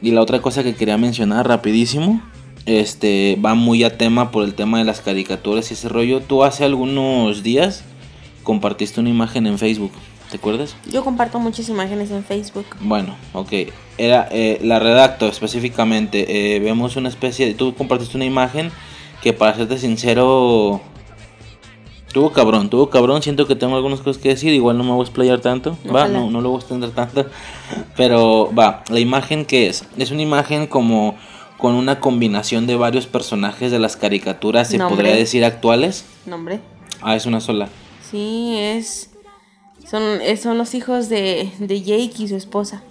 [0.00, 2.22] Y la otra cosa que quería mencionar rapidísimo,
[2.66, 6.20] este, va muy a tema por el tema de las caricaturas y ese rollo.
[6.20, 7.82] Tú hace algunos días
[8.44, 9.90] compartiste una imagen en Facebook,
[10.30, 10.76] ¿te acuerdas?
[10.88, 12.66] Yo comparto muchas imágenes en Facebook.
[12.80, 13.52] Bueno, ok.
[13.98, 16.54] Era, eh, la redacto específicamente.
[16.54, 17.54] Eh, vemos una especie de...
[17.54, 18.70] Tú compartiste una imagen
[19.20, 20.80] que para serte sincero...
[22.12, 23.22] Tuvo cabrón, tuvo cabrón.
[23.22, 24.52] Siento que tengo algunas cosas que decir.
[24.52, 25.76] Igual no me voy a explayar tanto.
[25.94, 27.26] Va, no, no lo voy a extender tanto.
[27.96, 29.84] Pero va, la imagen que es.
[29.96, 31.16] Es una imagen como
[31.58, 34.96] con una combinación de varios personajes de las caricaturas, se Nombre.
[34.96, 36.04] podría decir actuales.
[36.24, 36.60] Nombre.
[37.02, 37.68] Ah, es una sola.
[38.10, 39.10] Sí, es.
[39.88, 40.02] Son,
[40.40, 42.82] son los hijos de, de Jake y su esposa.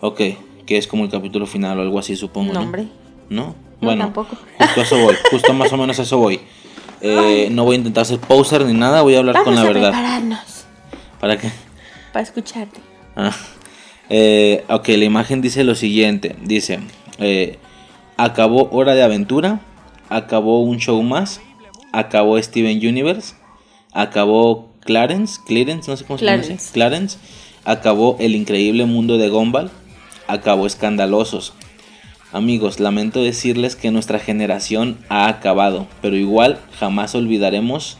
[0.00, 0.20] Ok,
[0.66, 2.52] que es como el capítulo final o algo así, supongo.
[2.52, 2.60] ¿no?
[2.60, 2.86] Nombre.
[3.30, 3.46] ¿No?
[3.46, 4.36] No, Bueno, tampoco.
[4.58, 6.40] justo a eso voy, justo más o menos a eso voy.
[7.06, 9.60] Eh, no voy a intentar ser poser ni nada, voy a hablar Vamos con la
[9.60, 9.90] a verdad.
[9.90, 10.64] prepararnos
[11.20, 11.50] ¿Para qué?
[12.14, 12.80] para escucharte.
[13.14, 13.32] Ah,
[14.08, 16.34] eh, ok, la imagen dice lo siguiente.
[16.42, 16.80] Dice,
[17.18, 17.58] eh,
[18.16, 19.60] acabó Hora de Aventura,
[20.08, 21.40] acabó un show más,
[21.92, 23.34] acabó Steven Universe,
[23.92, 27.18] acabó Clarence, Clarence, no sé cómo se ese, Clarence,
[27.64, 29.70] acabó El Increíble Mundo de Gumball,
[30.26, 31.52] acabó Escandalosos.
[32.34, 37.96] Amigos, lamento decirles que nuestra generación ha acabado, pero igual jamás olvidaremos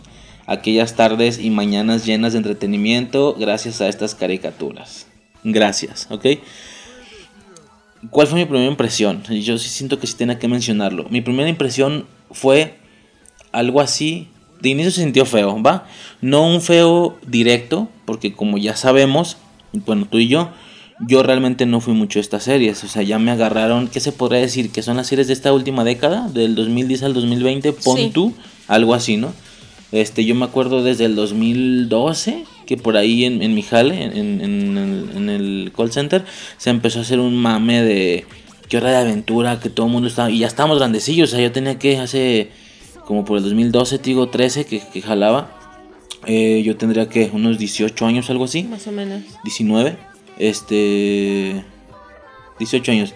[0.49, 5.07] aquellas tardes y mañanas llenas de entretenimiento gracias a estas caricaturas.
[5.45, 6.27] Gracias, ¿ok?
[8.11, 9.23] ¿Cuál fue mi primera impresión?
[9.23, 11.07] Yo sí siento que sí tenía que mencionarlo.
[11.11, 12.75] Mi primera impresión fue
[13.53, 14.27] algo así.
[14.61, 15.87] De inicio se sintió feo, ¿va?
[16.21, 19.37] No un feo directo, porque como ya sabemos,
[19.73, 20.51] bueno, tú y yo,
[21.01, 22.83] yo realmente no fui mucho a estas series.
[22.85, 24.71] O sea, ya me agarraron, ¿qué se podría decir?
[24.71, 28.11] Que son las series de esta última década, del 2010 al 2020, pon Sí.
[28.13, 28.33] tú,
[28.69, 29.33] algo así, ¿no?
[29.93, 34.41] Este, yo me acuerdo desde el 2012 que por ahí en, en mi jale, en,
[34.41, 36.25] en el, en el call center,
[36.57, 38.25] se empezó a hacer un mame de
[38.69, 41.43] que hora de aventura, que todo el mundo estaba, y ya estábamos grandecillos, o sea,
[41.45, 42.49] yo tenía que hace
[43.05, 45.51] como por el 2012, te digo 13, que, que jalaba,
[46.27, 49.21] eh, yo tendría que unos 18 años, algo así, Más o menos.
[49.45, 49.99] 19,
[50.39, 51.65] este,
[52.59, 53.15] 18 años,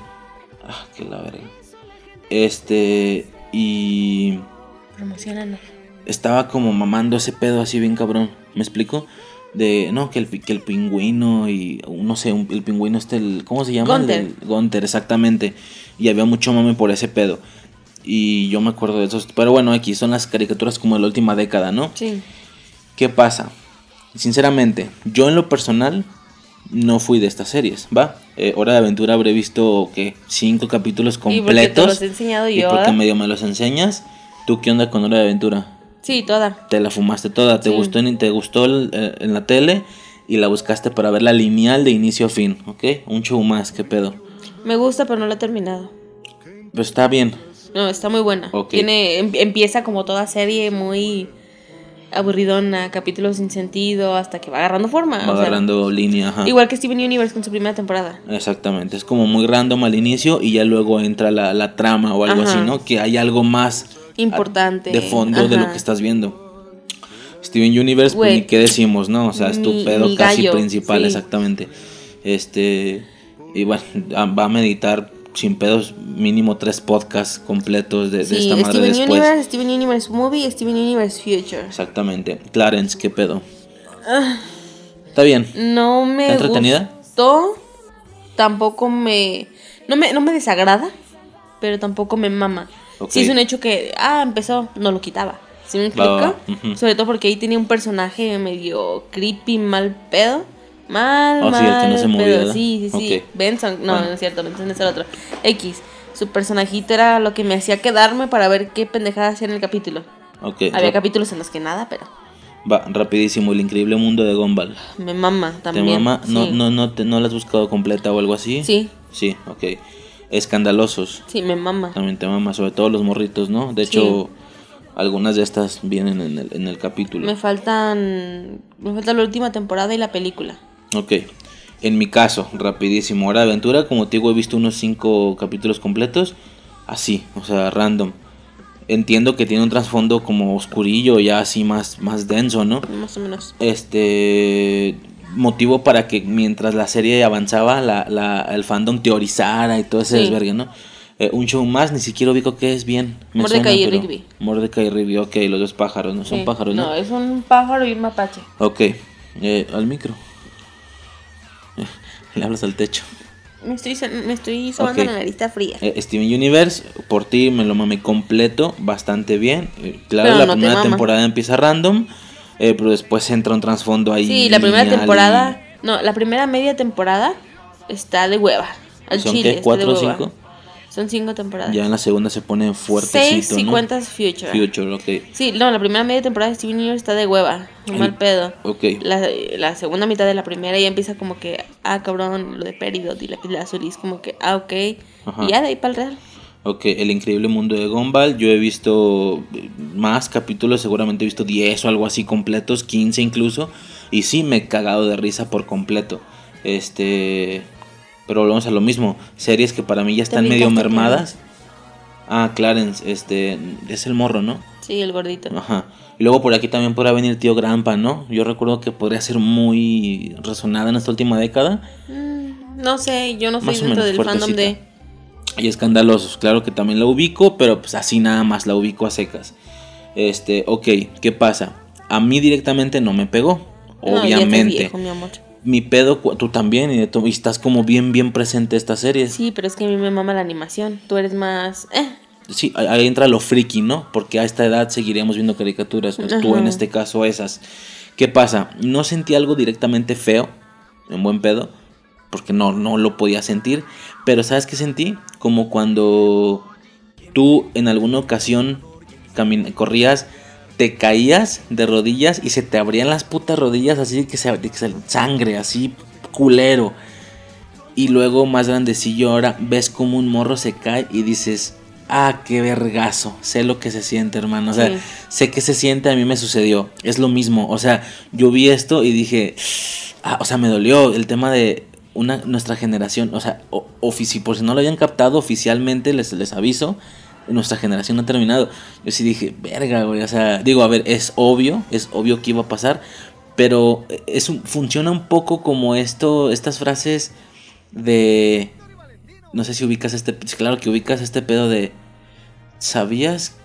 [0.67, 1.45] ah, que la verga,
[2.31, 4.39] este, y
[4.97, 5.61] Promocionanos.
[6.07, 8.31] estaba como mamando ese pedo así bien cabrón.
[8.55, 9.07] ¿Me explico?
[9.55, 13.45] De, no, que el, que el pingüino y, no sé, un- el pingüino este, el,
[13.45, 13.97] ¿cómo se llama?
[13.99, 14.21] Gunther.
[14.21, 15.55] El- Gunther, exactamente.
[15.99, 17.39] Y había mucho mame por ese pedo.
[18.05, 19.27] Y yo me acuerdo de esos.
[19.35, 21.91] Pero bueno, aquí son las caricaturas como de la última década, ¿no?
[21.95, 22.23] Sí.
[22.97, 23.51] ¿Qué pasa?
[24.15, 26.05] Sinceramente, yo en lo personal
[26.71, 28.17] no fui de estas series, ¿va?
[28.37, 31.87] Eh, Hora de Aventura habré visto, que Cinco capítulos Y porque te completos.
[31.87, 32.69] los he enseñado y yo.
[32.71, 34.05] porque medio me los enseñas.
[34.47, 35.79] ¿Tú qué onda con Hora de Aventura?
[36.03, 36.67] Sí, toda.
[36.71, 37.77] Te la fumaste toda, te Sí.
[37.77, 39.83] gustó en, te gustó el- eh, en la tele
[40.27, 42.85] y la buscaste para ver la lineal de inicio a fin, ¿ok?
[43.07, 44.15] Un show más, qué pedo.
[44.65, 45.91] Me gusta, pero no la he terminado.
[46.73, 47.35] Pero está bien,
[47.75, 48.51] No, está muy buena.
[48.71, 51.29] Tiene, em- empieza como toda serie muy
[52.19, 55.19] aburridona, capítulos sin sentido, hasta que va agarrando forma.
[55.19, 56.49] va o sea, agarrando línea, ajá.
[56.49, 58.21] igual que Steven Universe con su primera temporada.
[58.29, 62.25] Exactamente, es como muy random al inicio y ya luego entra la, la trama o
[62.25, 62.53] algo Ajá.
[62.53, 62.85] así, ¿no?
[62.85, 64.91] Que hay algo más Importante.
[64.91, 66.47] de fondo de lo que estás viendo.
[67.43, 69.29] Steven Universe, pues ni qué decimos, ¿no?
[69.29, 71.07] O sea, es tu pedo casi gallo, principal, sí.
[71.07, 71.69] exactamente.
[72.25, 73.05] Este,
[73.55, 73.83] y bueno,
[74.39, 78.89] va a meditar sin pedos mínimo tres podcasts completos de, de Sí, esta madre Steven
[78.93, 79.09] después.
[79.11, 81.67] Universe, Steven Universe Movie Steven Universe Future.
[81.67, 82.39] Exactamente.
[82.53, 83.41] Clarence, ¿qué pedo?
[84.07, 84.39] Ah.
[85.07, 85.49] Está bien.
[85.55, 87.55] No me gustó.
[88.35, 89.49] Tampoco me
[89.87, 90.13] no, me.
[90.13, 90.91] no me desagrada,
[91.61, 92.69] pero tampoco me mama.
[92.99, 93.11] Ok.
[93.11, 95.39] Sí es un hecho que, ah, empezó, no lo quitaba.
[95.67, 96.35] ¿Sí me explico?
[96.77, 100.45] Sobre todo porque ahí tenía un personaje medio creepy, mal pedo.
[100.89, 102.39] Mal, Oh, sí, mal el que no se pedo.
[102.39, 102.53] ¿verdad?
[102.55, 103.17] Sí, sí, sí.
[103.17, 103.25] Ok.
[103.35, 104.07] Benson, no, Bueno.
[104.07, 105.05] no es cierto, Benson es el otro.
[105.43, 105.83] X.
[106.15, 109.61] Su personajito era lo que me hacía quedarme para ver qué pendejada hacía en el
[109.61, 110.03] capítulo.
[110.43, 110.63] Ok.
[110.73, 112.07] Había capítulos en los que nada, pero
[112.71, 113.53] Va, rapidísimo.
[113.53, 114.77] El increíble mundo de Gumball.
[114.99, 115.87] me mama ¿Te también.
[116.03, 116.21] mama?
[116.27, 116.51] No, sí.
[116.53, 118.65] no, no, te- ¿No la has buscado completa o algo así?
[118.65, 119.79] Sí, Sí, ok.
[120.31, 121.23] Escandalosos.
[121.27, 121.93] sí, me mama.
[121.95, 123.73] También te mama, sobre todo los morritos, ¿no?
[123.73, 124.29] De hecho,
[124.95, 127.25] algunas de estas vienen en el, en el capítulo.
[127.27, 128.61] Me faltan.
[128.79, 130.59] Me falta la última temporada y la película.
[130.95, 131.13] Ok.
[131.83, 133.29] En mi caso, rapidísimo.
[133.29, 136.35] Hora de aventura, como te digo, he visto unos cinco capítulos completos.
[136.87, 138.13] Así, o sea, random.
[138.89, 142.81] Entiendo que tiene un trasfondo como oscurillo, ya así más, más denso, ¿no?
[143.01, 143.55] Más o menos.
[143.61, 144.97] Este
[145.37, 150.17] motivo para que mientras la serie avanzaba, la, la- el fandom teorizara y todo ese
[150.17, 150.23] Sí.
[150.25, 150.69] desvergue, ¿no?
[151.19, 153.17] Eh, un show más, ni siquiera ubico qué es bien.
[153.35, 154.25] Me Mordecai y Rigby.
[154.39, 156.25] Mordecai y Rigby, ok, los dos pájaros, ¿no?
[156.25, 156.45] Son Sí.
[156.45, 156.87] pájaros, ¿no?
[156.87, 158.41] No, es un pájaro y un mapache.
[158.59, 158.81] Ok,
[159.43, 160.15] eh, al micro.
[162.39, 163.03] Le hablas al techo.
[163.65, 165.09] Me estoy, me estoy sobando Ok.
[165.11, 165.77] la lista fría.
[165.81, 169.69] Eh, Steven Universe, por ti me lo mamé completo, bastante bien.
[169.83, 172.07] Eh, claro, Pero la no primera temporada empieza random,
[172.61, 174.27] eh, pero después entra un trasfondo ahí.
[174.27, 175.61] Sí, la primera temporada.
[175.83, 177.35] No, la primera media temporada
[177.89, 178.69] está de hueva.
[179.09, 179.57] Al ¿Son chile.
[179.57, 179.61] qué?
[179.63, 180.33] ¿Cuatro o cinco?
[180.99, 181.73] Son cinco temporadas.
[181.73, 183.71] Ya en la segunda se pone fuertecito, Seis si ¿no?
[183.71, 184.51] cuentas Future.
[184.51, 185.29] Future, ok.
[185.31, 187.69] Sí, no, la primera media temporada de Steven Universe está de hueva.
[187.87, 188.53] Un mal pedo.
[188.65, 188.83] Ok.
[189.03, 189.25] La,
[189.59, 193.23] la segunda mitad de la primera ya empieza como que, ah, cabrón, lo de Peridot
[193.23, 193.85] y la pila azul.
[193.85, 194.73] Y es como que, ah, ok.
[195.27, 195.45] Ajá.
[195.45, 196.19] Y ya de ahí para el real.
[196.65, 198.37] Ok, El Increíble Mundo de Gumball.
[198.37, 203.23] Yo he visto eh, más capítulos, seguramente he visto 10 o algo así completos, 15
[203.23, 203.71] incluso.
[204.11, 206.21] Y sí, me he cagado de risa por completo.
[206.65, 207.63] Este.
[208.29, 209.17] Pero volvemos a lo mismo.
[209.37, 211.37] Series que para mí ya están medio mermadas.
[212.29, 213.59] Ah, Clarence, este.
[213.89, 214.59] Es el morro, ¿no?
[214.83, 215.49] Sí, el gordito.
[215.57, 215.87] Ajá.
[216.19, 218.27] Y luego por aquí también podrá venir tío Grampa, ¿no?
[218.29, 221.83] Yo recuerdo que podría ser muy resonada en esta última década.
[222.09, 224.79] Mm, no sé, yo no soy Más dentro del fandom de.
[225.57, 229.11] Y escandalosos, claro que también la ubico, pero pues así nada más la ubico a
[229.11, 229.55] secas.
[230.15, 230.89] Este, ok,
[231.21, 231.73] ¿qué pasa?
[232.09, 233.67] A mí directamente no me pegó,
[234.03, 234.79] No, ya obviamente.
[234.79, 235.31] viejo, mi amor.
[235.65, 239.27] Mi pedo, tú también, y, estás como bien, bien presente esta serie.
[239.29, 241.01] Sí, Sí, pero es que a mí me mama la animación.
[241.09, 241.89] Tú eres más.
[241.93, 242.09] Eh,
[242.75, 244.07] ahí- ahí entra lo friki, ¿no?
[244.13, 247.61] Porque a esta edad seguiríamos viendo caricaturas, pues, tú en este caso esas.
[248.17, 248.71] ¿Qué pasa?
[248.81, 250.49] No sentí algo directamente feo,
[251.11, 251.71] en buen pedo,
[252.31, 253.85] porque no, no lo podía sentir,
[254.27, 255.17] pero ¿sabes qué sentí?
[255.39, 256.65] Como cuando
[257.33, 258.83] tú en alguna ocasión
[259.75, 260.27] corrías,
[260.79, 264.69] te caías de rodillas y se te abrían las putas rodillas así que se, que
[264.71, 265.93] se- sangre, así
[266.33, 266.95] culero.
[267.95, 271.75] Y luego más grandecillo ahora ves como un morro se cae y dices,
[272.09, 274.99] ah, qué vergazo, sé lo que se siente hermano, o sea, Sí.
[275.29, 278.69] sé que se siente, a mí me sucedió, es lo mismo, o sea, yo vi
[278.71, 279.57] esto y dije,
[280.23, 281.85] ah, o sea, me dolió el tema de
[282.15, 286.33] una, nuestra generación, o sea, o- ofici- por si no lo habían captado oficialmente, les,
[286.33, 286.97] les aviso,
[287.51, 288.71] nuestra generación no ha terminado.
[289.05, 292.51] Yo sí dije, verga, güey, o sea, digo, a ver, es obvio, es obvio que
[292.51, 293.01] iba a pasar,
[293.57, 297.33] pero es un- funciona un poco como esto, estas frases
[297.93, 298.71] de,
[299.53, 301.93] no sé si ubicas este, claro que ubicas este pedo de,
[302.79, 303.57] ¿sabías?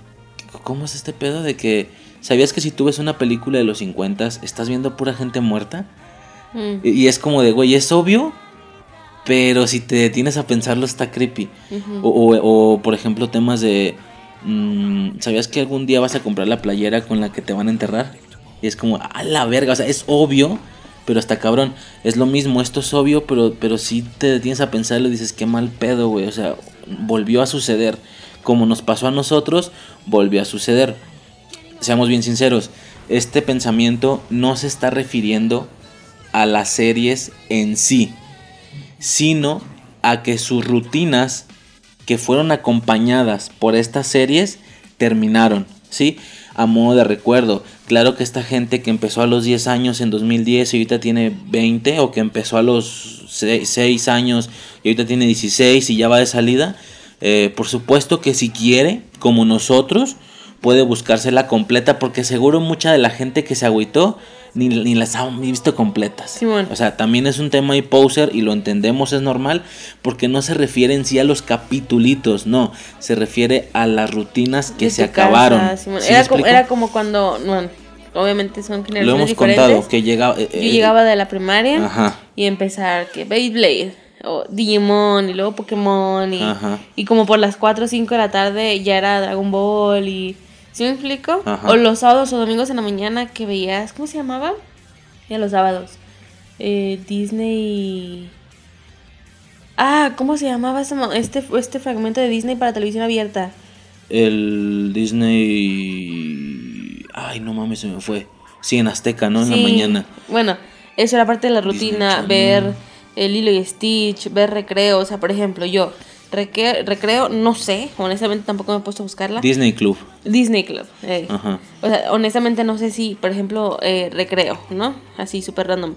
[0.63, 1.89] ¿Cómo es este pedo de que,
[2.21, 5.85] ¿sabías que si tú ves una película de los 50 estás viendo pura gente muerta?
[6.53, 8.33] mm, Y y es como de, güey, es obvio,
[9.25, 11.49] pero si te detienes a pensarlo está creepy.
[12.01, 13.95] O, o- o, por ejemplo, temas de.
[14.43, 17.67] mm, ¿Sabías que algún día vas a comprar la playera con la que te van
[17.67, 18.13] a enterrar?
[18.61, 20.57] Y es como, a la verga, o sea, es obvio,
[21.05, 21.73] pero está cabrón.
[22.03, 25.33] Es lo mismo, esto es obvio, pero, pero si te detienes a pensarlo y dices,
[25.33, 26.25] qué mal pedo, güey.
[26.27, 26.55] O sea,
[26.87, 27.97] volvió a suceder.
[28.43, 29.71] Como nos pasó a nosotros,
[30.05, 30.95] volvió a suceder.
[31.79, 32.69] Seamos bien sinceros,
[33.09, 35.67] este pensamiento no se está refiriendo
[36.31, 38.13] a las series en sí
[39.03, 39.61] sino
[40.01, 41.45] a que sus rutinas
[42.05, 44.59] que fueron acompañadas por estas series
[44.97, 46.17] terminaron, ¿sí?
[46.55, 50.09] A modo de recuerdo, claro que esta gente que empezó a los 10 años en
[50.09, 54.49] 2010 y ahorita tiene 20, o que empezó a los 6, años
[54.83, 56.77] y ahorita tiene 16 y ya va de salida,
[57.19, 60.15] eh, por supuesto que si quiere, como nosotros,
[60.61, 64.17] puede buscársela completa, porque seguro mucha de la gente que se agüitó
[64.55, 66.31] ni, ni las ha ni visto completas.
[66.31, 66.67] Simón.
[66.71, 69.63] O sea, también es un tema y poser y lo entendemos, es normal,
[70.01, 74.71] porque no se refiere en sí a los capitulitos, no, se refiere a las rutinas
[74.71, 75.77] que De se casa, acabaron.
[75.77, 76.01] Simón.
[76.01, 77.69] ¿Sí me era, como, era como cuando, bueno,
[78.13, 79.63] obviamente son Lo generaciones hemos diferentes.
[79.65, 80.35] contado, que llega...
[80.37, 82.15] eh, Yo eh, llegaba de la primaria Ajá.
[82.35, 86.41] y empezar que Beyblade o Digimon y luego Pokémon y,
[86.95, 90.35] y como por las 4 o 5 de la tarde ya era Dragon Ball y
[90.73, 91.41] ¿sí me explico?
[91.45, 91.69] Ajá.
[91.69, 94.51] O los sábados o domingos en la mañana que veías, ¿cómo se llamaba?
[95.29, 95.91] Ya los sábados.
[96.59, 98.29] Eh, Disney
[99.77, 103.51] Ah, ¿cómo se llamaba mo- este, este fragmento de Disney para televisión abierta?
[104.09, 104.91] El
[105.73, 107.05] Disney...
[107.13, 108.27] Ay, no mames, se me fue.
[108.61, 109.41] Sí, en Azteca, ¿no?
[109.43, 110.05] En la mañana.
[110.27, 110.57] Bueno,
[110.97, 112.73] eso era parte de la rutina, Disney ver
[113.15, 115.91] el hilo y Stitch, ver recreo, o sea, por ejemplo, yo
[116.33, 119.41] recreo, no sé, honestamente tampoco me he puesto a buscarla.
[119.41, 119.97] Disney Club.
[120.25, 120.85] Disney Club.
[121.29, 121.59] Ajá.
[121.81, 124.95] O sea, honestamente no sé si, por ejemplo, eh, recreo, ¿no?
[125.17, 125.95] Así súper random.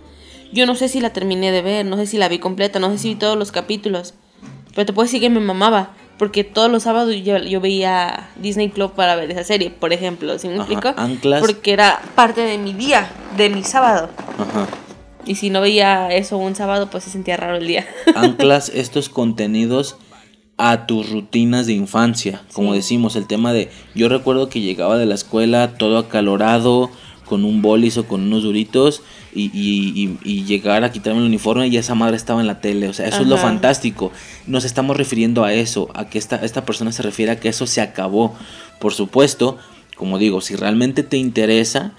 [0.52, 2.90] Yo no sé si la terminé de ver, no sé si la vi completa, no
[2.90, 4.14] sé si vi todos los capítulos.
[4.74, 5.94] Pero te puedo decir que me mamaba.
[6.18, 10.38] Porque todos los sábados yo, yo veía Disney Club para ver esa serie, por ejemplo,
[10.38, 10.94] ¿sí me Ajá, explico?
[10.96, 11.40] anclas.
[11.40, 14.08] Porque era parte de mi día, de mi sábado.
[14.38, 14.66] Ajá.
[15.26, 17.86] Y si no veía eso un sábado, pues se sentía raro el día.
[18.14, 19.96] anclas estos contenidos
[20.58, 22.42] a tus rutinas de infancia.
[22.52, 22.76] Como Sí.
[22.78, 26.90] decimos, el tema de yo recuerdo que llegaba de la escuela todo acalorado,
[27.26, 29.02] con un bolis o con unos duritos
[29.34, 32.60] y, y- y- y llegar a quitarme el uniforme y esa madre estaba en la
[32.60, 32.88] tele.
[32.88, 34.12] O sea, eso es lo fantástico.
[34.46, 37.66] Nos estamos refiriendo a eso, a que esta, esta persona se refiere a que eso
[37.66, 38.32] se acabó.
[38.80, 39.58] Por supuesto,
[39.96, 41.94] como digo, si realmente te interesa,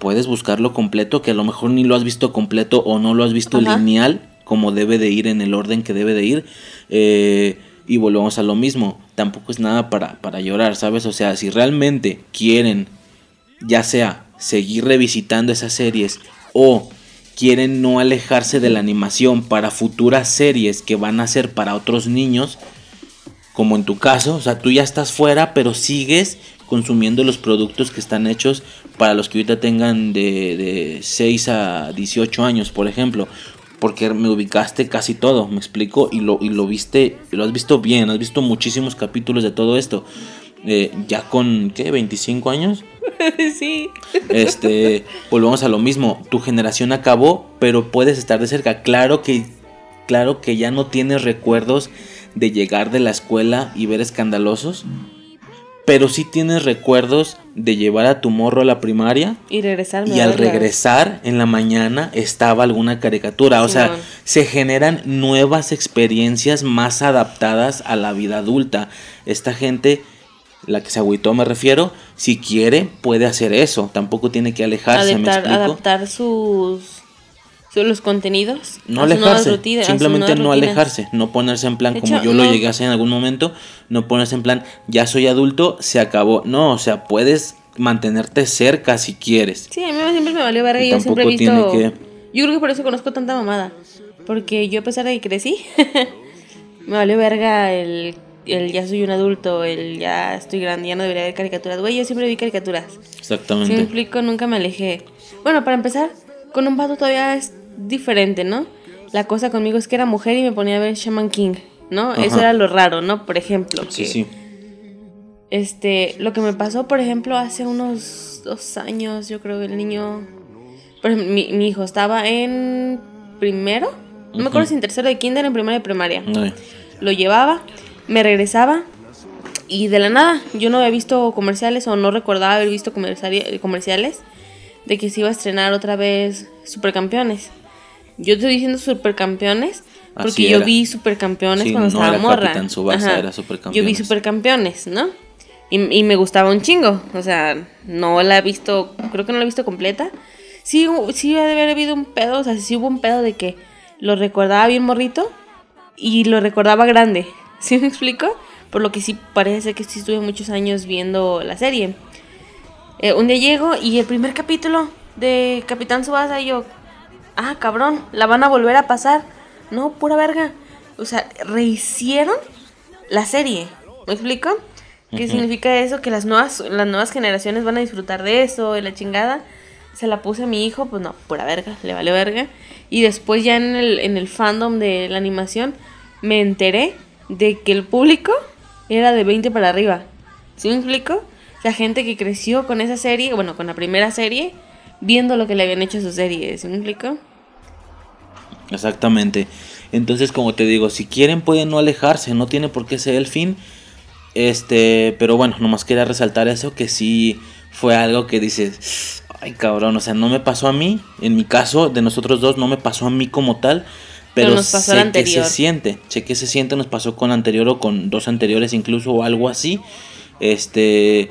[0.00, 3.22] puedes buscarlo completo, que a lo mejor ni lo has visto completo o no lo
[3.22, 3.76] has visto Ajá.
[3.78, 6.44] lineal, como debe de ir en el orden que debe de ir.
[6.90, 11.06] Eh, y volvemos a lo mismo, tampoco es nada para, para llorar, ¿sabes?
[11.06, 12.86] O sea, si realmente quieren,
[13.60, 16.20] ya sea seguir revisitando esas series
[16.52, 16.90] o
[17.36, 22.06] quieren no alejarse de la animación para futuras series que van a ser para otros
[22.06, 22.58] niños,
[23.52, 27.90] como en tu caso, o sea, tú ya estás fuera, pero sigues consumiendo los productos
[27.90, 28.62] que están hechos
[28.96, 33.28] para los que ahorita tengan de, de 6 a 18 años, por ejemplo.
[33.82, 37.80] Porque me ubicaste casi todo, me explico, y lo, y lo viste, lo has visto
[37.80, 40.04] bien, has visto muchísimos capítulos de todo esto.
[40.64, 41.92] Eh, ya con, ¿qué?
[41.92, 42.84] ¿25 años?
[43.58, 43.90] sí.
[44.28, 48.82] Este, volvemos a lo mismo, tu generación acabó, pero puedes estar de cerca.
[48.82, 49.46] Claro que,
[50.06, 51.90] claro que ya no tienes recuerdos
[52.36, 54.84] de llegar de la escuela y ver escandalosos,
[55.84, 60.14] pero sí tienes recuerdos de llevar a tu morro a la primaria Y regresarme.
[60.14, 63.62] y al regresar en la mañana estaba alguna caricatura.
[63.62, 63.94] O sea,
[64.24, 68.88] se generan nuevas experiencias más adaptadas a la vida adulta.
[69.26, 70.02] Esta gente,
[70.66, 73.90] la que se agüitó me refiero, si quiere puede hacer eso.
[73.92, 75.54] Tampoco tiene que alejarse, ¿me explico?
[75.54, 76.91] adaptar sus,
[77.72, 78.80] sus- los contenidos.
[78.86, 79.50] No alejarse,
[79.84, 80.52] simplemente no rutinas.
[80.52, 83.08] alejarse, no ponerse en plan De como hecho, yo lo llegué a hacer en algún
[83.08, 83.52] momento,
[83.88, 86.42] no ponerse en plan ya soy adulto, se acabó.
[86.44, 89.68] No, o sea, puedes mantenerte cerca si quieres.
[89.70, 91.72] Sí, a mí siempre me valió verga Y y yo siempre he visto...
[91.72, 91.92] que-
[92.34, 93.72] Yo creo que por eso conozco tanta mamada.
[94.26, 95.56] Porque yo a pesar de que crecí,
[96.86, 98.14] me valió verga el,
[98.46, 101.80] el ya soy un adulto, el ya estoy grande, ya no debería ver caricaturas.
[101.80, 102.84] Güey, yo siempre vi caricaturas.
[102.92, 103.80] Si me Exactamente.
[103.80, 105.02] explico, nunca me alejé.
[105.42, 106.10] Bueno, para empezar,
[106.52, 108.66] con un vato todavía es diferente, ¿no?
[109.12, 111.54] La cosa conmigo es que era mujer y me ponía a ver Shaman King,
[111.90, 112.14] ¿no?
[112.14, 113.26] Eso era lo raro, ¿no?
[113.26, 113.82] Por ejemplo.
[113.88, 114.26] Sí, que- sí.
[115.50, 119.76] este, lo que me pasó, por ejemplo, hace unos dos años, yo creo que el
[119.76, 120.26] niño,
[121.02, 123.00] por ejemplo, mi, mi hijo estaba en
[123.38, 123.92] primero,
[124.32, 126.22] no me acuerdo si en tercero de kinder, en primero de primaria.
[126.26, 126.54] Ay,
[127.00, 127.60] Lo llevaba,
[128.08, 128.82] me regresaba
[129.68, 134.20] y de la nada, yo no había visto comerciales o no recordaba haber visto comerciales
[134.86, 137.50] de que se iba a estrenar otra vez Supercampeones.
[138.18, 140.66] Yo estoy diciendo Supercampeones porque Así yo era.
[140.66, 142.42] vi Supercampeones Sí, cuando no estaba era morra.
[142.48, 143.18] Capitán Tsubasa, Ajá.
[143.18, 143.30] era
[143.72, 144.86] Yo vi Supercampeones.
[144.86, 145.08] ¿no?
[145.70, 147.00] Y, y me gustaba un chingo.
[147.14, 150.10] O sea, no la he visto, creo que no la he visto completa.
[150.62, 153.32] Sí, sí ha de haber habido un pedo, o sea, sí hubo un pedo de
[153.32, 153.56] que
[153.98, 155.30] lo recordaba bien morrito
[155.96, 157.26] y lo recordaba grande.
[157.60, 158.26] ¿Sí me explico?
[158.70, 161.94] Por lo que sí parece ser que sí estuve muchos años viendo la serie.
[163.00, 166.64] Eh, un día llego y el primer capítulo de Capitán Subasa y yo,
[167.36, 169.22] ah, cabrón, la van a volver a pasar.
[169.70, 170.52] No, pura verga.
[170.98, 172.36] O sea, rehicieron
[173.10, 173.68] la serie.
[174.06, 174.50] ¿Me explico?
[175.10, 176.00] ¿Qué significa eso?
[176.00, 179.42] Que las nuevas, las nuevas generaciones van a disfrutar de eso, de la chingada.
[179.92, 182.46] Se la puse a mi hijo, pues no, pura verga, le vale verga.
[182.88, 185.74] Y después ya en el, en el fandom de la animación
[186.22, 186.94] me enteré
[187.28, 188.32] de que el público
[188.88, 190.02] era de 20 para arriba.
[190.56, 191.22] ¿Sí me explico?
[191.62, 194.52] Sea, gente que creció con esa serie, bueno, con la primera serie,
[195.02, 196.56] viendo lo que le habían hecho a su serie.
[196.56, 197.18] ¿Sí me explico?
[198.70, 199.46] Exactamente.
[199.90, 203.26] Entonces, como te digo, si quieren pueden no alejarse, no tiene por qué ser el
[203.26, 203.56] fin.
[204.34, 207.38] Este, pero bueno, nomás quería resaltar eso que sí
[207.70, 211.44] fue algo que dices, ay cabrón, o sea, no me pasó a mí, en mi
[211.44, 213.84] caso de nosotros dos no me pasó a mí como tal,
[214.34, 217.30] pero, Pero nos pasó sé que se siente, sé que se siente, nos pasó con
[217.30, 219.80] anterior o con dos anteriores incluso o algo así.
[220.40, 221.30] Este,